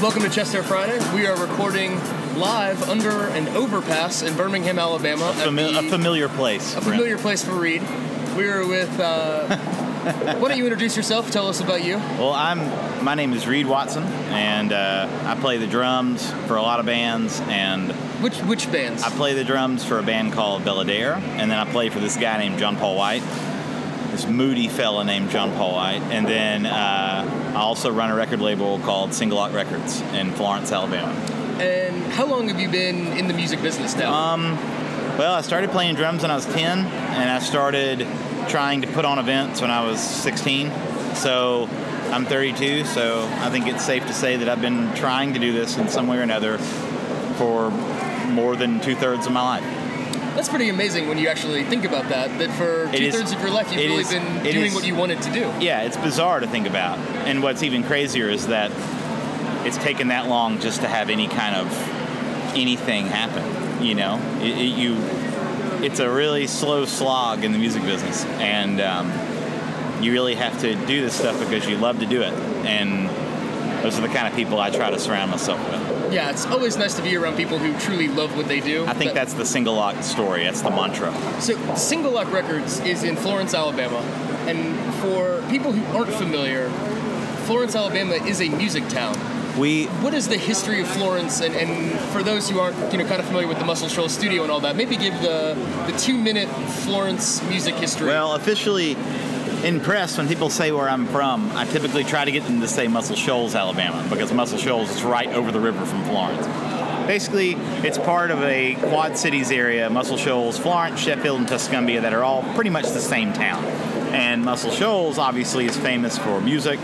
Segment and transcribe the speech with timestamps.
[0.00, 0.98] Welcome to Chest Hair Friday.
[1.14, 1.94] We are recording
[2.38, 5.26] live under an overpass in Birmingham, Alabama.
[5.26, 6.74] at Fami- the- a familiar place.
[6.74, 7.82] a familiar place for Reed.
[8.36, 8.98] We are with.
[8.98, 9.56] Uh,
[10.38, 11.30] why don't you introduce yourself?
[11.30, 11.96] Tell us about you.
[12.18, 13.04] Well, I'm.
[13.04, 16.86] My name is Reed Watson, and uh, I play the drums for a lot of
[16.86, 19.02] bands, and Which which bands?
[19.02, 21.98] I play the drums for a band called Belle Adair, and then I play for
[22.00, 23.22] this guy named John Paul White,
[24.20, 28.40] this moody fella named John Paul White, and then uh, I also run a record
[28.40, 31.12] label called Single Lock Records in Florence, Alabama.
[31.58, 34.12] and how long have you been in the music business now?
[34.12, 34.56] Um,
[35.16, 38.06] well, I started playing drums when I was 10, and I started
[38.48, 40.70] trying to put on events when I was 16.
[41.14, 41.66] So
[42.10, 45.52] I'm 32, so I think it's safe to say that I've been trying to do
[45.52, 47.70] this in some way or another for
[48.28, 49.79] more than two thirds of my life.
[50.34, 52.38] That's pretty amazing when you actually think about that.
[52.38, 54.94] That for two thirds of your life, you've really is- been doing is- what you
[54.94, 55.52] wanted to do.
[55.60, 56.98] Yeah, it's bizarre to think about.
[57.26, 58.70] And what's even crazier is that
[59.64, 63.84] it's taken that long just to have any kind of anything happen.
[63.84, 64.96] You know, it, it, you,
[65.82, 69.10] it's a really slow slog in the music business, and um,
[70.02, 72.32] you really have to do this stuff because you love to do it.
[72.66, 73.08] And
[73.82, 75.79] those are the kind of people I try to surround myself with.
[76.10, 78.84] Yeah, it's always nice to be around people who truly love what they do.
[78.86, 80.44] I think That- that's the single lock story.
[80.44, 81.12] That's the mantra.
[81.40, 84.02] So, Single Lock Records is in Florence, Alabama.
[84.46, 86.68] And for people who aren't familiar,
[87.46, 89.16] Florence, Alabama is a music town.
[89.58, 91.40] We What is the history of Florence?
[91.40, 94.12] And, and for those who aren't, you know, kind of familiar with the Muscle Shoals
[94.12, 96.48] studio and all that, maybe give the the two minute
[96.84, 98.06] Florence music history.
[98.08, 98.96] Well, officially
[99.64, 102.68] in press, when people say where I'm from, I typically try to get them to
[102.68, 106.46] say Muscle Shoals, Alabama, because Muscle Shoals is right over the river from Florence.
[107.06, 107.52] Basically,
[107.84, 112.22] it's part of a Quad Cities area, Muscle Shoals, Florence, Sheffield, and Tuscumbia, that are
[112.22, 113.64] all pretty much the same town.
[114.14, 116.78] And Muscle Shoals obviously is famous for music,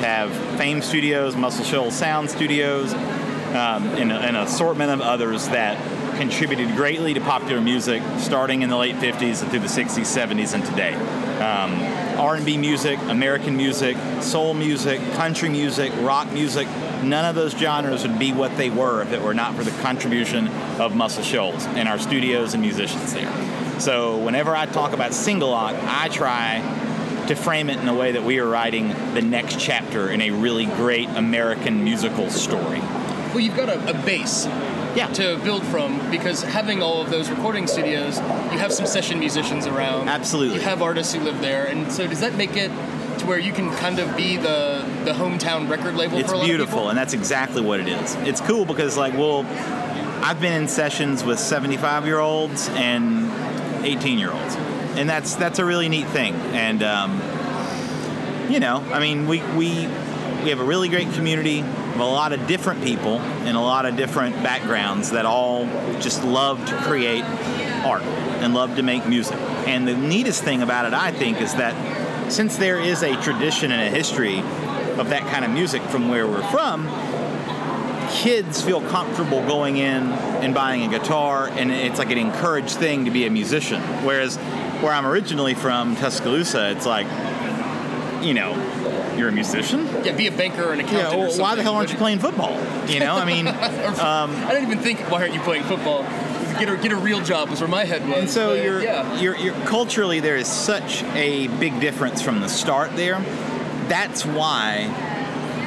[0.00, 5.78] have Fame Studios, Muscle Shoals Sound Studios, um, and a- an assortment of others that
[6.16, 10.52] contributed greatly to popular music starting in the late 50s and through the 60s 70s
[10.52, 10.94] and today
[11.40, 11.72] um,
[12.18, 16.66] r&b music american music soul music country music rock music
[17.02, 19.70] none of those genres would be what they were if it were not for the
[19.82, 20.48] contribution
[20.80, 23.80] of muscle shoals and our studios and musicians there.
[23.80, 26.60] So whenever i talk about single lock i try
[27.28, 30.30] to frame it in a way that we are writing the next chapter in a
[30.30, 32.80] really great american musical story.
[32.80, 34.46] Well, you've got a, a base
[34.98, 39.20] yeah to build from because having all of those recording studios, you have some session
[39.20, 40.08] musicians around.
[40.08, 40.56] Absolutely.
[40.56, 41.66] You have artists who live there.
[41.66, 42.68] And so, does that make it
[43.20, 46.38] to where you can kind of be the, the hometown record label It's for a
[46.38, 46.88] lot beautiful, of people?
[46.90, 48.16] and that's exactly what it is.
[48.16, 49.46] It's cool because, like, well,
[50.24, 53.30] I've been in sessions with 75 year olds and
[53.86, 54.56] 18 year olds,
[54.96, 56.34] and that's that's a really neat thing.
[56.34, 57.20] And um,
[58.50, 59.86] you know, I mean, we we
[60.42, 61.64] we have a really great community
[62.00, 65.66] a lot of different people and a lot of different backgrounds that all
[66.00, 67.24] just love to create
[67.84, 69.36] art and love to make music.
[69.66, 73.72] And the neatest thing about it, I think, is that since there is a tradition
[73.72, 76.86] and a history of that kind of music from where we're from,
[78.10, 83.04] kids feel comfortable going in and buying a guitar, and it's like an encouraged thing
[83.04, 83.80] to be a musician.
[84.04, 84.36] Whereas
[84.80, 87.06] where I'm originally from, Tuscaloosa, it's like,
[88.22, 88.54] you know,
[89.16, 89.86] you're a musician?
[90.04, 91.12] Yeah, be a banker or an accountant.
[91.12, 92.52] Yeah, or well, why the hell aren't you playing football?
[92.86, 93.52] You know, I mean, Or-
[94.00, 96.02] um, I didn't even think, why aren't you playing football?
[96.58, 98.18] Get a, get a real job was where my head was.
[98.18, 99.20] and so But, you're, yeah.
[99.20, 103.20] you're, you're culturally there is such a big difference from the start there.
[103.88, 104.86] That's why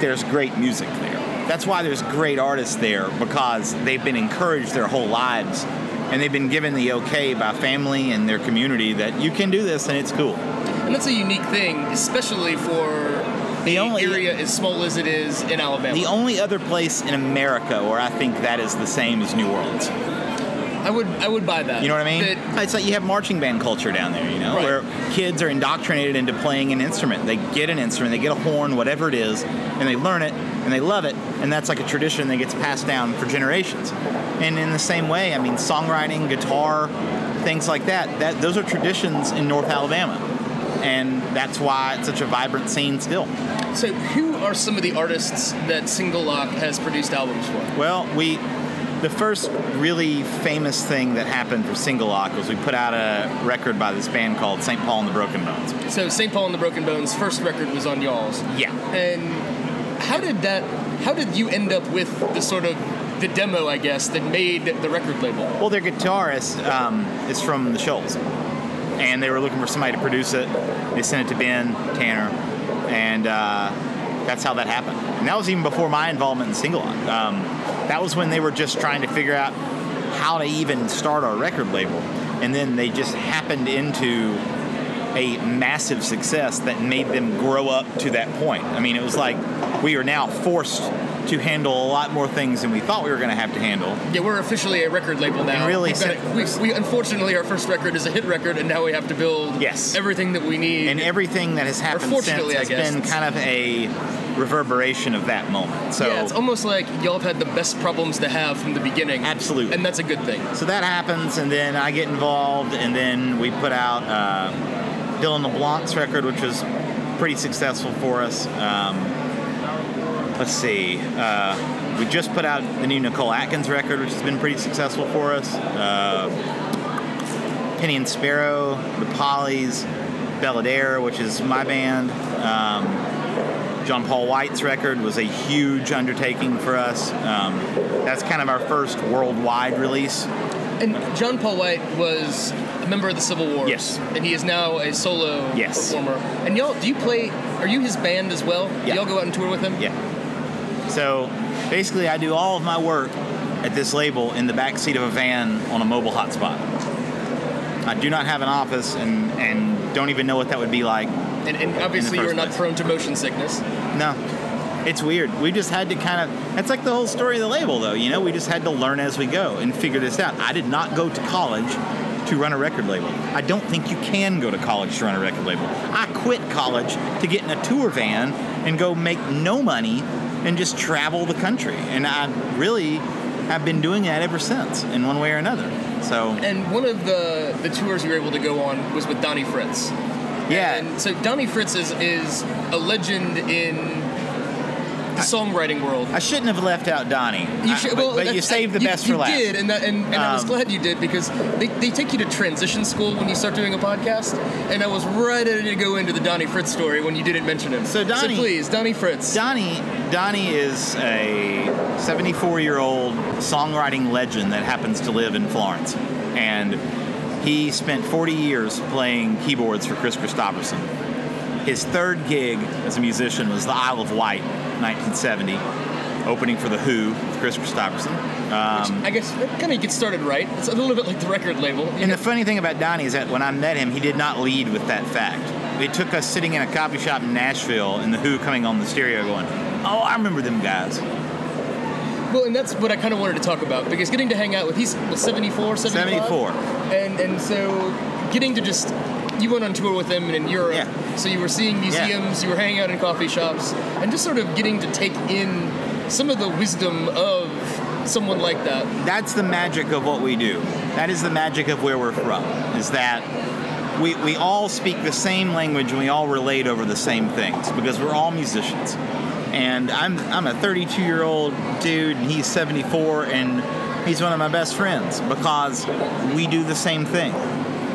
[0.01, 1.19] there's great music there.
[1.47, 6.31] That's why there's great artists there because they've been encouraged their whole lives and they've
[6.31, 9.97] been given the okay by family and their community that you can do this and
[9.97, 10.33] it's cool.
[10.91, 13.23] And that's a unique thing, especially for
[13.63, 15.93] The only area as small as it is in Alabama.
[15.97, 19.47] the only other place in America where I think that is the same as New
[19.47, 19.87] Orleans.
[19.87, 21.81] I would I would buy that.
[21.81, 22.23] You know what I mean?
[22.25, 24.65] That- it's like you have marching band culture down there, you know, Right.
[24.65, 24.83] where
[25.13, 27.25] kids are indoctrinated into playing an instrument.
[27.25, 29.43] They get an instrument, they get a horn, whatever it is,
[29.79, 30.33] and they learn it
[30.65, 33.93] and they love it, and that's like a tradition that gets passed down for generations.
[34.41, 36.89] And in the same way, I mean, songwriting, guitar,
[37.45, 40.17] things like that, that those are traditions in North Alabama.
[40.81, 43.25] And that's why it's such a vibrant scene still.
[43.75, 47.79] so, who are some of the artists that Single Lock has produced albums for?
[47.79, 48.37] Well, we
[49.01, 53.43] the first really famous thing that happened for Single Lock was we put out a
[53.43, 54.79] record by this band called St.
[54.81, 55.93] Paul and the Broken Bones.
[55.93, 56.31] So, St.
[56.31, 58.41] Paul and the Broken Bones' first record was on y'all's.
[58.57, 58.71] Yeah.
[58.93, 59.33] And
[60.01, 60.63] how did that?
[61.01, 62.77] How did you end up with the sort of
[63.21, 65.43] the demo, I guess, that made the record label?
[65.59, 68.15] Well, their guitarist um, is from the Shoals,
[69.01, 70.47] and they were looking for somebody to produce it.
[70.93, 72.29] They sent it to Ben Tanner,
[72.87, 73.71] and uh,
[74.25, 74.97] that's how that happened.
[75.19, 76.95] And that was even before my involvement in Single Lock.
[77.07, 77.41] Um,
[77.87, 79.53] that was when they were just trying to figure out
[80.13, 81.97] how to even start our record label.
[82.41, 84.35] And then they just happened into
[85.15, 88.63] a massive success that made them grow up to that point.
[88.63, 89.37] I mean, it was like
[89.83, 90.81] we are now forced
[91.27, 93.59] to handle a lot more things than we thought we were going to have to
[93.59, 93.97] handle.
[94.13, 95.53] Yeah, we're officially a record label now.
[95.53, 95.93] And really,
[96.35, 99.13] we, we unfortunately our first record is a hit record, and now we have to
[99.15, 99.95] build Yes.
[99.95, 100.87] everything that we need.
[100.87, 103.87] and everything that has happened since has been kind of a
[104.39, 105.93] reverberation of that moment.
[105.93, 108.79] So yeah, it's almost like y'all have had the best problems to have from the
[108.79, 109.23] beginning.
[109.25, 109.73] Absolutely.
[109.75, 110.41] and that's a good thing.
[110.55, 114.51] So that happens, and then I get involved, and then we put out uh,
[115.21, 116.63] Dylan LeBlanc's record, which was
[117.17, 118.47] pretty successful for us.
[118.47, 118.97] Um,
[120.41, 120.99] let's see.
[120.99, 125.05] Uh, we just put out the new Nicole Atkins record, which has been pretty successful
[125.09, 125.53] for us.
[125.53, 126.29] Uh,
[127.79, 129.83] Penny and Sparrow, The Pollies,
[130.41, 132.09] Belle Adair, which is my band.
[132.41, 137.11] Um, John Paul White's record was a huge undertaking for us.
[137.11, 137.59] Um,
[138.03, 140.25] that's kind of our first worldwide release.
[140.25, 143.69] And John Paul White was a member of the Civil War.
[143.69, 143.99] Yes.
[144.15, 145.93] And he is now a solo Yes.
[145.93, 146.13] performer.
[146.47, 147.29] And y'all, do you play?
[147.59, 148.67] Are you his band as well?
[148.71, 148.85] Yeah.
[148.85, 149.79] Do y'all go out and tour with him?
[149.79, 149.93] Yeah.
[150.91, 151.27] So
[151.69, 153.11] basically, I do all of my work
[153.63, 156.59] at this label in the back seat of a van on a mobile hotspot.
[157.87, 160.83] I do not have an office and, and don't even know what that would be
[160.83, 161.07] like.
[161.07, 162.57] And, and obviously, you're not place.
[162.57, 163.59] prone to motion sickness.
[163.97, 164.15] No.
[164.85, 165.33] It's weird.
[165.39, 166.55] We just had to kind of.
[166.55, 167.93] That's like the whole story of the label, though.
[167.93, 170.33] You know, we just had to learn as we go and figure this out.
[170.39, 171.71] I did not go to college
[172.29, 173.09] to run a record label.
[173.33, 175.65] I don't think you can go to college to run a record label.
[175.65, 178.33] I quit college to get in a tour van
[178.65, 180.01] and go make no money
[180.45, 181.75] and just travel the country.
[181.75, 182.27] And I
[182.57, 182.95] really
[183.47, 185.69] have been doing that ever since, in one way or another.
[186.03, 189.21] So, And one of the, the tours you were able to go on was with
[189.21, 189.89] Donnie Fritts.
[190.49, 190.75] yeah.
[190.77, 194.00] And so Donnie Fritts is, is a legend in
[195.15, 196.07] the songwriting world.
[196.09, 197.47] I shouldn't have left out Donnie.
[197.65, 199.31] You I- should, but, well, but you saved the you, best you for last.
[199.31, 201.29] You did, and that, and, and I was Um, glad you did because
[201.59, 204.37] they, they take you to transition school when you start doing a podcast,
[204.71, 207.45] and I was right ready to go into the Donnie Fritts story when you didn't
[207.45, 207.85] mention him.
[207.85, 209.33] So Donnie- please, Donnie Fritts.
[209.33, 209.81] Donnie
[210.11, 211.65] Donnie is a
[211.99, 215.95] 74 year old songwriting legend that happens to live in Florence,
[216.35, 216.75] and
[217.43, 220.79] he spent 40 years playing keyboards for Kris Kristofferson.
[221.65, 224.41] His third gig as a musician was the Isle of Wight,
[224.81, 225.57] 1970,
[226.27, 228.11] opening for the Who with Kris Kristofferson.
[228.51, 230.49] Um, I guess that kind of gets started right.
[230.57, 231.85] It's a little bit like the record label.
[231.85, 234.17] You and the funny thing about Donnie is that when I met him, he did
[234.17, 235.41] not lead with that fact.
[235.81, 238.79] It took us sitting in a coffee shop in Nashville and the Who coming on
[238.79, 239.45] the stereo going,
[239.83, 240.99] Oh, I remember them guys.
[242.31, 244.55] Well, and that's what I kind of wanted to talk about because getting to hang
[244.55, 246.27] out with he's what, 74, 75?
[246.27, 246.51] 74.
[246.93, 247.89] And and so
[248.31, 248.89] getting to just
[249.41, 251.15] you went on tour with them in Europe, Yeah.
[251.15, 254.37] so you were seeing museums, you were hanging out in coffee shops, and just sort
[254.37, 255.71] of getting to take in
[256.09, 257.49] some of the wisdom of
[258.05, 258.85] someone like that.
[259.05, 260.59] that's the magic of what we do.
[260.95, 262.43] That is the magic of where we're from.
[262.75, 263.21] Is that
[264.01, 267.71] we, we all speak the same language and we all relate over the same things
[267.73, 268.95] because we're all musicians.
[269.53, 273.61] And I'm I'm a 32 year old dude and he's 74 and
[274.07, 275.85] he's one of my best friends because
[276.33, 277.31] we do the same thing.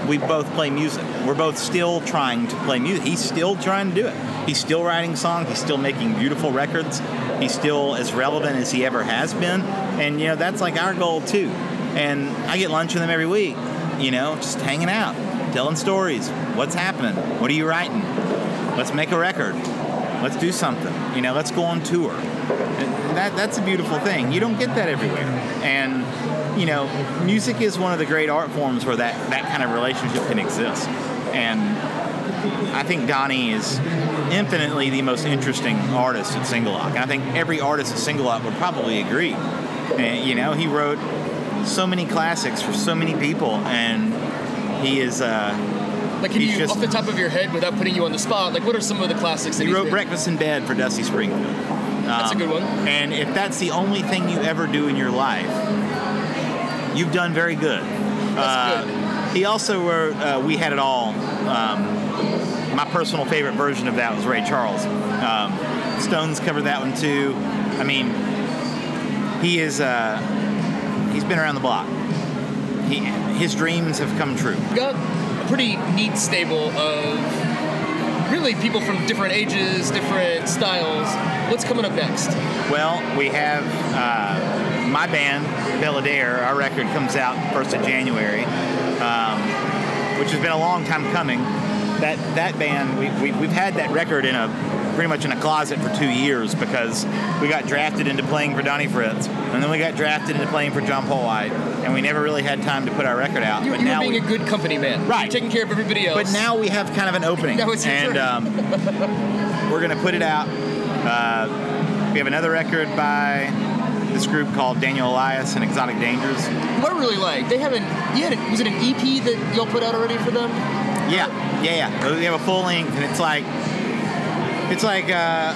[0.08, 1.04] We both play music.
[1.26, 3.04] We're both still trying to play music.
[3.04, 4.16] He's still trying to do it.
[4.46, 5.48] He's still writing songs.
[5.48, 7.00] He's still making beautiful records.
[7.40, 9.62] He's still as relevant as he ever has been.
[9.62, 11.48] And you know that's like our goal too.
[11.96, 13.56] And I get lunch with him every week.
[13.98, 15.14] You know, just hanging out,
[15.52, 16.28] telling stories.
[16.54, 17.16] What's happening?
[17.40, 18.02] What are you writing?
[18.76, 19.54] Let's make a record.
[20.22, 20.94] Let's do something.
[21.14, 22.12] You know, let's go on tour.
[23.14, 24.32] That that's a beautiful thing.
[24.32, 25.24] You don't get that everywhere.
[25.66, 26.86] And you know,
[27.24, 30.38] music is one of the great art forms where that that kind of relationship can
[30.38, 30.88] exist.
[31.34, 31.60] And
[32.74, 33.78] I think Donnie is
[34.30, 36.90] infinitely the most interesting artist at Single Lock.
[36.90, 39.32] And I think every artist at Single Lock would probably agree.
[39.32, 40.98] And, you know, he wrote
[41.66, 44.14] so many classics for so many people, and
[44.86, 45.20] he is.
[45.20, 45.52] Uh,
[46.22, 48.12] Like, can He's you, just- off the top of your head, without putting you on
[48.12, 49.90] the spot, like what are some of the classics that he wrote?
[49.90, 51.44] Breakfast in Bed for Dusty Springfield.
[52.06, 52.62] That's a Um, good one.
[52.88, 55.50] And if that's the only thing you ever do in your life,
[56.96, 57.82] you've done very good.
[58.34, 59.36] That's good.
[59.36, 61.08] He also wrote uh, "We Had It All."
[61.48, 64.84] Um, my personal favorite version of that was Ray Charles.
[64.84, 65.52] Um,
[66.00, 67.34] Stones covered that one too.
[67.78, 68.12] I mean,
[69.42, 69.80] he is.
[69.80, 70.18] Uh,
[71.12, 71.86] he's been around the block.
[72.88, 72.96] He,
[73.38, 74.56] his dreams have come true.
[74.74, 77.18] Got a pretty neat stable of
[78.30, 81.06] really people from different ages, different styles.
[81.50, 82.28] What's coming up next?
[82.70, 83.64] Well, we have
[83.94, 85.44] uh, my band,
[85.80, 86.42] Belle Adair.
[86.44, 89.40] Our record comes out first of January, um,
[90.18, 91.38] which has been a long time coming.
[92.00, 94.48] That that band, we, we we've had that record in a
[94.96, 97.04] pretty much in a closet for two years because
[97.40, 100.72] we got drafted into playing for Donnie Fritts, and then we got drafted into playing
[100.72, 103.64] for John Paul White, and we never really had time to put our record out.
[103.64, 105.06] You, but you now were being we, a good company man.
[105.06, 105.24] Right.
[105.24, 106.20] You're taking care of everybody else.
[106.20, 108.56] but now we have kind of an opening, That was your and um,
[109.70, 110.48] we're gonna put it out.
[110.48, 113.52] Uh, we have another record by
[114.14, 116.42] this group called Daniel Elias and Exotic Dangers.
[116.82, 117.84] what I really like, they haven't.
[118.16, 120.48] You had a, was it an EP that y'all put out already for them?
[121.10, 121.28] Yeah,
[121.62, 122.16] yeah, yeah.
[122.16, 123.44] We have a full length, and it's like
[124.70, 125.54] it's like uh,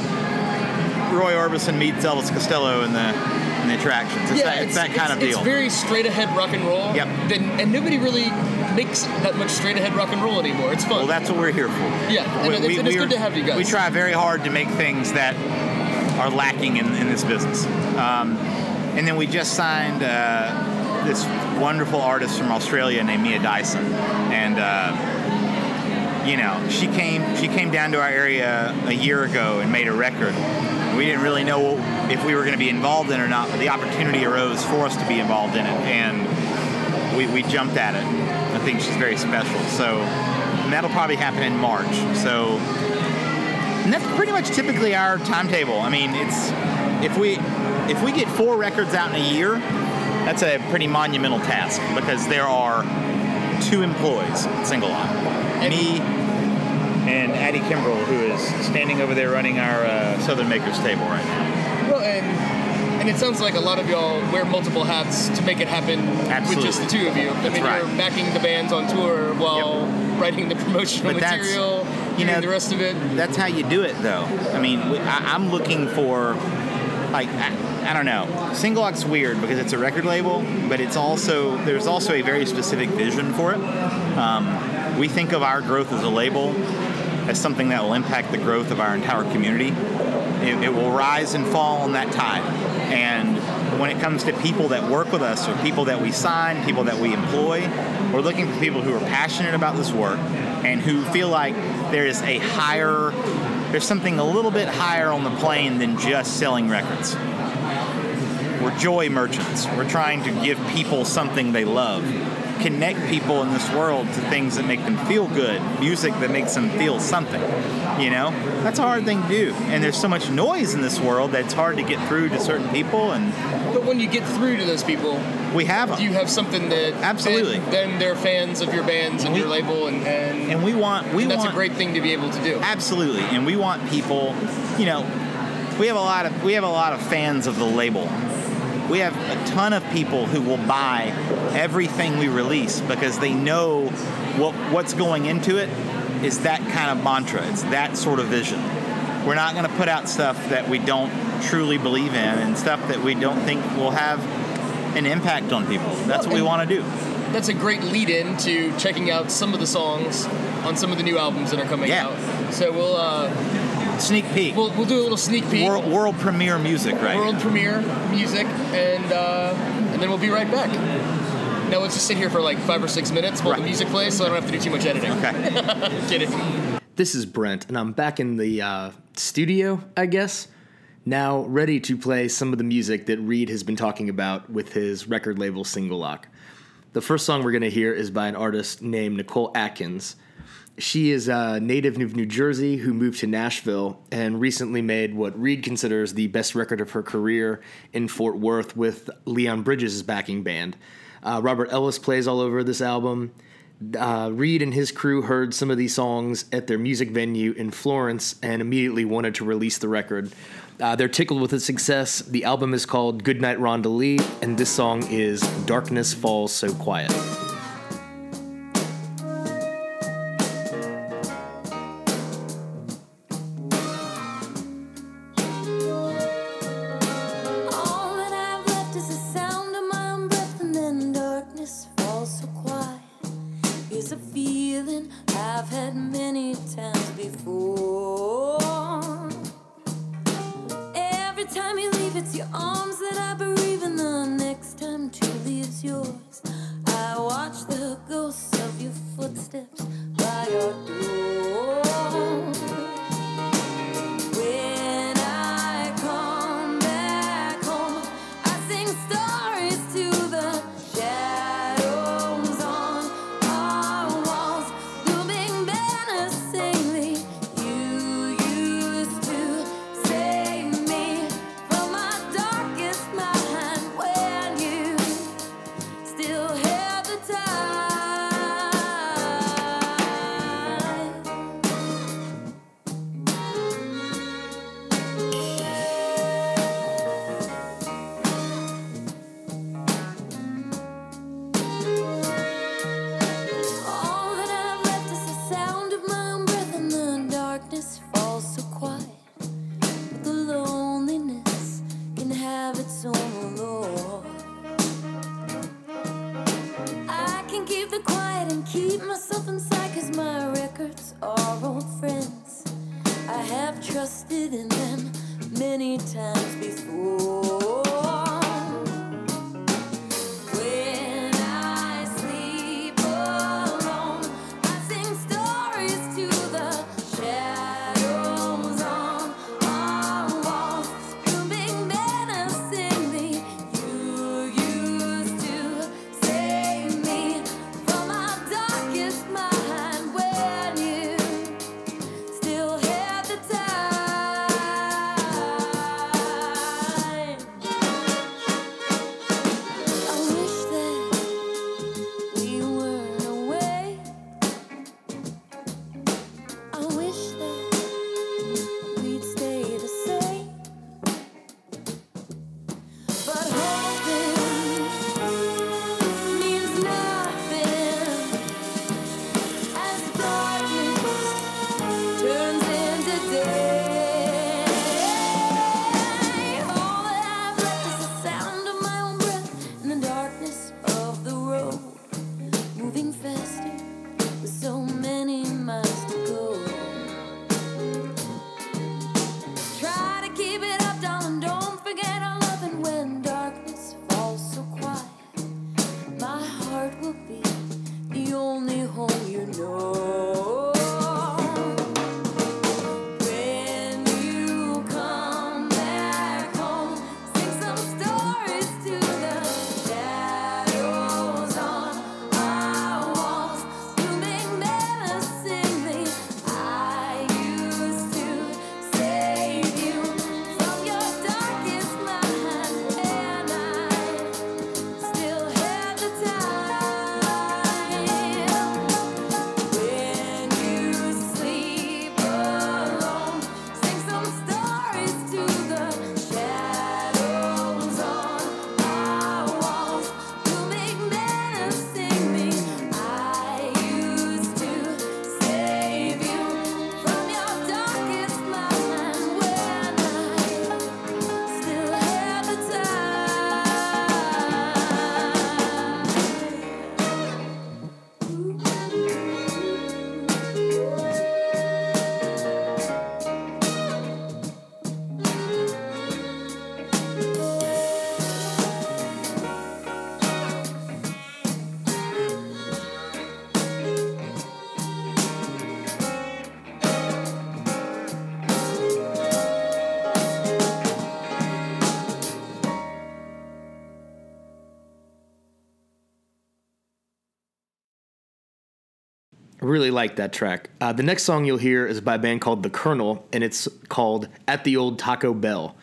[1.12, 4.31] Roy Orbison meets Elvis Costello in the in the attractions.
[4.31, 5.38] It's, that, it's, that kind of deal.
[5.38, 6.95] it's very straight ahead rock and roll.
[6.95, 7.29] Yep.
[7.29, 8.31] Then, and nobody really
[8.75, 10.73] makes that much straight ahead rock and roll anymore.
[10.73, 10.99] It's fun.
[10.99, 11.83] well, that's what we're here for.
[12.11, 13.57] yeah, and, it's, and it's we're- good to have you guys.
[13.57, 15.37] We try very hard to make things that
[16.19, 17.67] are lacking in, in this business.
[17.97, 18.37] Um,
[18.97, 21.25] and then we just signed uh, this
[21.61, 23.85] wonderful artist from Australia named Mia Dyson,
[24.33, 25.40] and uh,
[26.27, 29.89] you know she came she came down to our area a year ago and made
[29.89, 30.35] a record.
[30.97, 31.79] We didn't really know
[32.11, 34.65] if we were going to be involved in it or not, but the opportunity arose
[34.65, 38.05] for us to be involved in it, and we, we jumped at it.
[38.55, 39.61] I think she's very special.
[39.69, 40.00] So
[40.71, 41.93] and that'll probably happen in March.
[42.17, 42.59] So
[43.83, 45.81] and that's pretty much typically our timetable.
[45.81, 46.50] I mean, it's
[47.05, 47.39] if we
[47.91, 49.59] if we get four records out in a year,
[50.25, 52.85] that's a pretty monumental task because there are
[53.71, 55.09] two employees at Single Lock.
[55.61, 56.00] Me
[57.09, 61.25] and Addie Kimbrell, who is standing over there running our uh, Southern Makers table right
[61.25, 61.91] now.
[61.93, 62.27] Well, and
[63.00, 66.07] and it sounds like a lot of y'all wear multiple hats to make it happen
[66.49, 67.31] with just the two of you.
[67.31, 67.79] I mean, right.
[67.79, 69.87] you're backing the bands on tour while
[70.19, 71.87] writing the promotional But that's- material,
[72.19, 72.95] you know, the rest of it.
[73.17, 74.25] That's how you do it, though.
[74.53, 76.35] I mean, I, I'm looking for,
[77.11, 78.53] like, I, I don't know.
[78.55, 82.47] Single Lock's weird because it's a record label, but it's also there's also a very
[82.47, 83.61] specific vision for it.
[84.17, 86.51] Um, we think of our growth as a label
[87.29, 89.71] as something that will impact the growth of our entire community.
[90.47, 92.45] It, it will rise and fall on that tide.
[92.93, 96.65] And when it comes to people that work with us or people that we sign,
[96.65, 97.69] people that we employ,
[98.13, 101.57] we're looking for people who are passionate about this work and who feel like
[101.91, 103.11] there is a higher,
[103.73, 107.17] there's something a little bit higher on the plane than just selling records.
[108.61, 109.67] We're joy merchants.
[109.76, 112.02] We're trying to give people something they love,
[112.61, 116.55] connect people in this world to things that make them feel good, music that makes
[116.55, 117.40] them feel something.
[118.00, 118.31] You know,
[118.62, 119.55] that's a hard thing to do.
[119.69, 122.38] And there's so much noise in this world that it's hard to get through to
[122.40, 123.33] certain people, and
[123.73, 125.19] But when you get through to those people,
[125.55, 126.00] we have them.
[126.02, 127.61] you have something that Absolutely.
[127.71, 131.14] then they're fans of your bands and We- your label, and and, and we want
[131.14, 132.59] we that's want a great thing to be able to do.
[132.62, 134.35] Absolutely, and we want people.
[134.79, 135.07] You know,
[135.79, 138.07] we have a lot of we have a lot of fans of the label.
[138.91, 141.13] We have a ton of people who will buy
[141.55, 143.87] everything we release because they know
[144.37, 145.69] what what's going into it
[146.25, 147.47] is that kind of mantra.
[147.49, 148.61] It's that sort of vision.
[149.25, 152.87] We're not going to put out stuff that we don't truly believe in and stuff
[152.89, 154.19] that we don't think will have
[154.97, 155.95] an impact on people.
[156.07, 156.83] That's what we want to do.
[157.33, 160.27] That's a great lead-in to checking out some of the songs
[160.65, 162.09] on some of the new albums that are coming Yeah.
[162.09, 162.53] out.
[162.53, 163.29] So we'll uh,
[164.00, 164.57] Sneak peek.
[164.57, 165.69] we'll we'll do a little sneak peek.
[165.69, 167.16] world, world premiere music, right?
[167.16, 167.80] world premiere
[168.11, 169.54] music, and uh,
[169.92, 170.71] and then we'll be right back.
[171.71, 174.16] Now let's just sit here for like five or six minutes while the music plays,
[174.16, 175.12] so I don't have to do too much editing.
[175.12, 176.07] Okay.
[176.09, 176.80] Kidding.
[176.97, 180.49] This is Brent, and I'm back in the uh, studio, I guess,
[181.07, 184.73] now ready to play some of the music that Reed has been talking about with
[184.73, 186.26] his record label Single Lock.
[186.92, 190.16] The first song we're going to hear is by an artist named Nicole Atkins.
[190.81, 195.39] She is a native of New Jersey who moved to Nashville and recently made what
[195.39, 197.61] Reed considers the best record of her career
[197.93, 200.79] in Fort Worth with Leon Bridges' backing band.
[201.23, 203.33] Uh, Robert Ellis plays all over this album.
[203.99, 207.71] Uh, Reed and his crew heard some of these songs at their music venue in
[207.71, 210.33] Florence and immediately wanted to release the record.
[210.81, 212.21] Uh, they're tickled with its success.
[212.21, 217.13] The album is called Goodnight Rhonda Lee, and this song is Darkness Falls So Quiet.
[489.71, 490.69] Really like that track.
[490.80, 493.69] Uh, the next song you'll hear is by a band called The Kernal, and it's
[493.89, 495.76] called At the Old Taco Bell.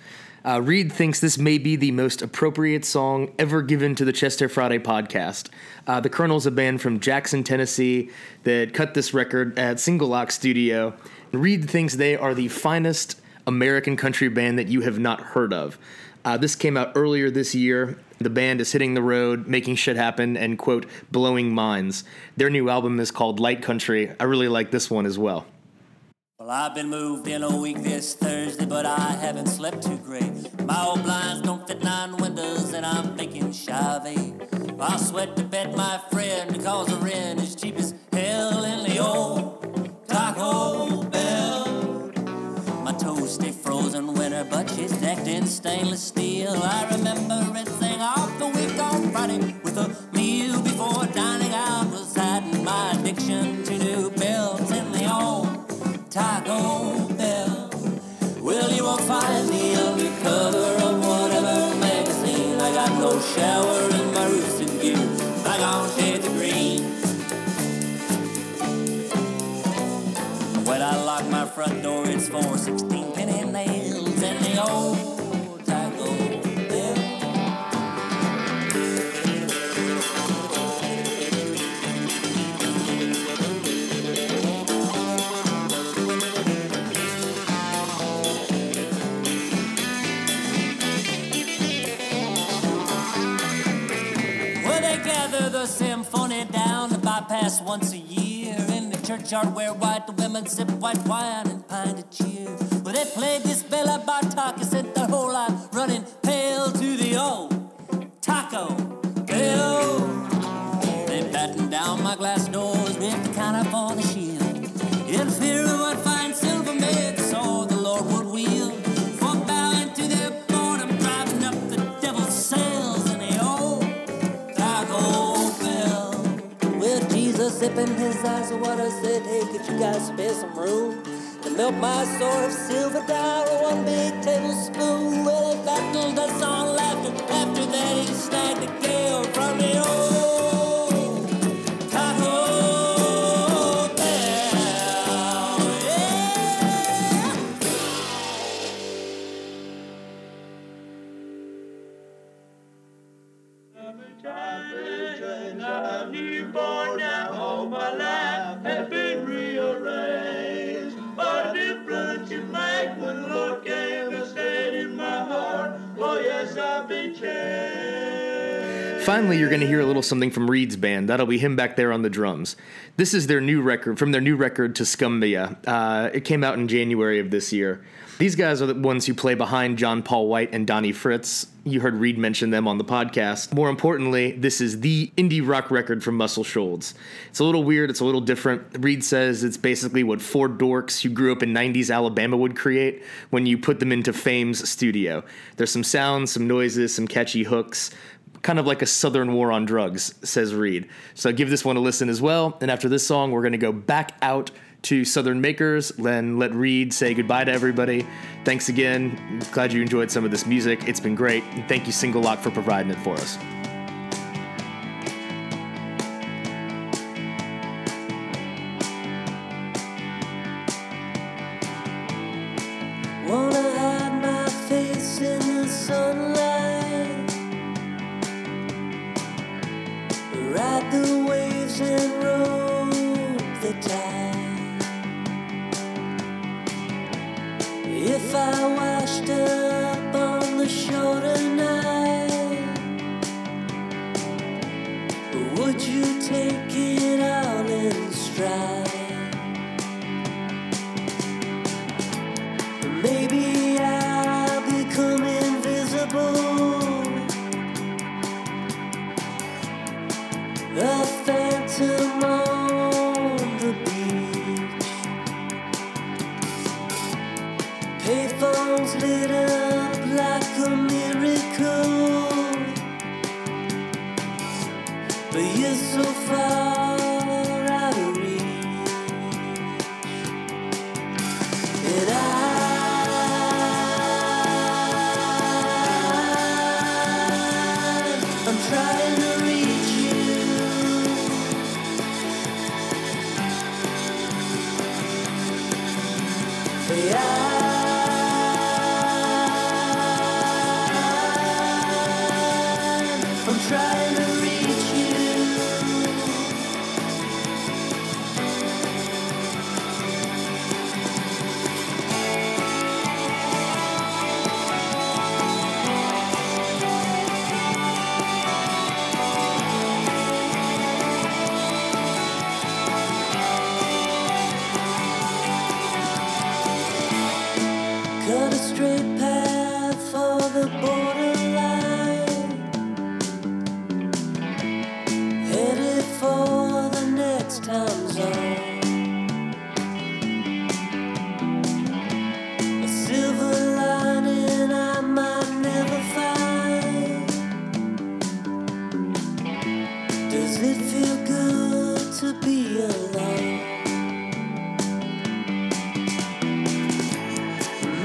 [0.44, 4.42] Uh, Reed thinks this may be the most appropriate song ever given to the Chest
[4.42, 5.48] Hair Friday podcast.
[5.88, 8.10] Uh, the Kernal's a band from Jackson, Tennessee
[8.44, 10.94] that cut this record at Single Lock Studio.
[11.32, 15.80] Reed thinks they are the finest American country band that you have not heard of.
[16.26, 17.98] Uh, this came out earlier this year.
[18.20, 22.04] The band is hitting the road, making shit happen, and quote, blowing minds.
[22.36, 24.12] Their new album is called Light Country.
[24.20, 25.46] I really like this one as well.
[26.40, 30.32] Well, I've been moved in a week this Thursday, but I haven't slept too great.
[30.66, 34.34] My old blinds don't fit nine windows, and I'm thinking Chavez.
[34.80, 39.00] I sweat to bed, my friend, because the rent is cheap as hell in the
[39.00, 42.12] old Taco Bell.
[42.84, 46.54] My toes stay frozen winter, but she's decked in stainless steel.
[46.54, 47.67] I remember the
[49.30, 54.72] on Friday with a meal before dining out was hiding my addiction to new bells
[54.72, 57.70] in the old Taco Bell.
[58.42, 62.60] Well, you won't find me under cover of whatever magazine.
[62.62, 64.98] I got no shower in my roosting gear.
[65.46, 66.84] I got shades the green.
[70.66, 75.07] When I lock my front door, it's for 16 penny nails and the old
[95.98, 100.14] gather the symphony down to bypass once a year in the churchyard where white the
[100.14, 102.50] women sip white wine and pine of cheer.
[102.84, 107.18] Well, they played this Bela Bartok and sent their whole life running pale to the
[107.18, 107.52] old
[108.22, 108.74] Taco
[109.26, 110.00] Bell.
[111.08, 114.27] They battened down my glass doors left the counter for the ship.
[127.68, 131.04] Jesus sipping his eyes of water said, Hey, could you guys spare some room
[131.42, 135.26] to melt my sort of silver dollar, one big tablespoon?
[135.26, 137.12] Well, they battled us on laughter.
[137.34, 140.37] After that, he snagged the gale from the old
[169.18, 171.10] Finally, you're going to hear a little something from Reed's band.
[171.10, 172.56] That'll be him back there on the drums.
[172.98, 175.58] This is their new record, from their new record Tuscumbia.
[175.66, 177.84] Uh, it came out in January of this year.
[178.20, 181.48] These guys are the ones who play behind John Paul White and Donnie Fritts.
[181.64, 183.54] You heard Reed mention them on the podcast.
[183.54, 186.96] More importantly, this is the indie rock record from Muscle Shoals.
[187.30, 188.64] It's a little weird, it's a little different.
[188.80, 193.04] Reed says it's basically what four dorks who grew up in 90s Alabama would create
[193.30, 195.24] when you put them into Fame's studio.
[195.58, 197.92] There's some sounds, some noises, some catchy hooks,
[198.42, 200.88] kind of like a Southern war on drugs, says Reed.
[201.14, 202.58] So give this one a listen as well.
[202.62, 204.52] And after this song, we're going to go back out
[204.84, 208.06] to Southern Makers, then let Reed say goodbye to everybody.
[208.46, 209.42] Thanks again.
[209.52, 210.88] Glad you enjoyed some of this music.
[210.88, 211.44] It's been great.
[211.44, 213.38] And thank you, Single Lock, for providing it for us.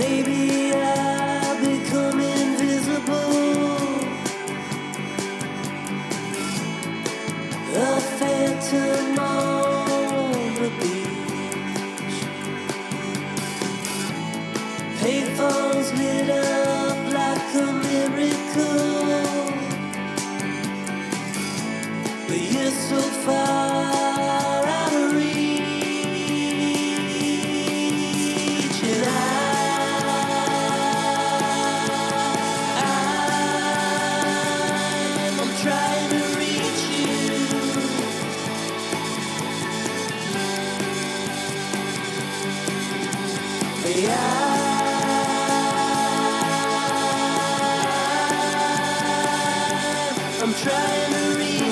[0.02, 1.01] Maybe I'll
[51.34, 51.71] I,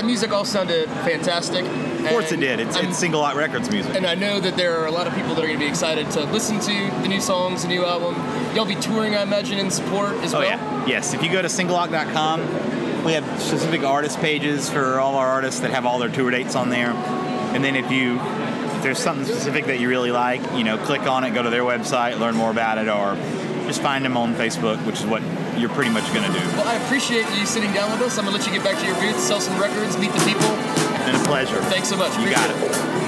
[0.00, 1.62] that music all sounded fantastic.
[1.62, 2.58] Of course it did.
[2.58, 3.94] It's, it's Single Lock Records music.
[3.94, 5.68] And I know that there are a lot of people that are going to be
[5.68, 8.14] excited to listen to the new songs, the new album.
[8.56, 10.54] Y'all be touring, I imagine, in support as oh, well.
[10.54, 10.78] Oh well.
[10.78, 11.12] yeah, yes.
[11.12, 15.70] If you go to singlelock.com, we have specific artist pages for all our artists that
[15.70, 16.92] have all their tour dates on there.
[16.92, 21.02] And then if you if there's something specific that you really like, you know, click
[21.02, 23.16] on it, go to their website, learn more about it, or
[23.66, 25.22] just find them on Facebook, which is what
[25.56, 26.44] you're pretty much going to do.
[26.56, 28.18] Well, I appreciate you sitting down with us.
[28.18, 30.24] I'm going to let you get back to your booth, sell some records, meet the
[30.24, 30.48] people.
[31.06, 31.60] Been a pleasure.
[31.64, 32.12] Thanks so much.
[32.18, 32.99] You Appreciate got it.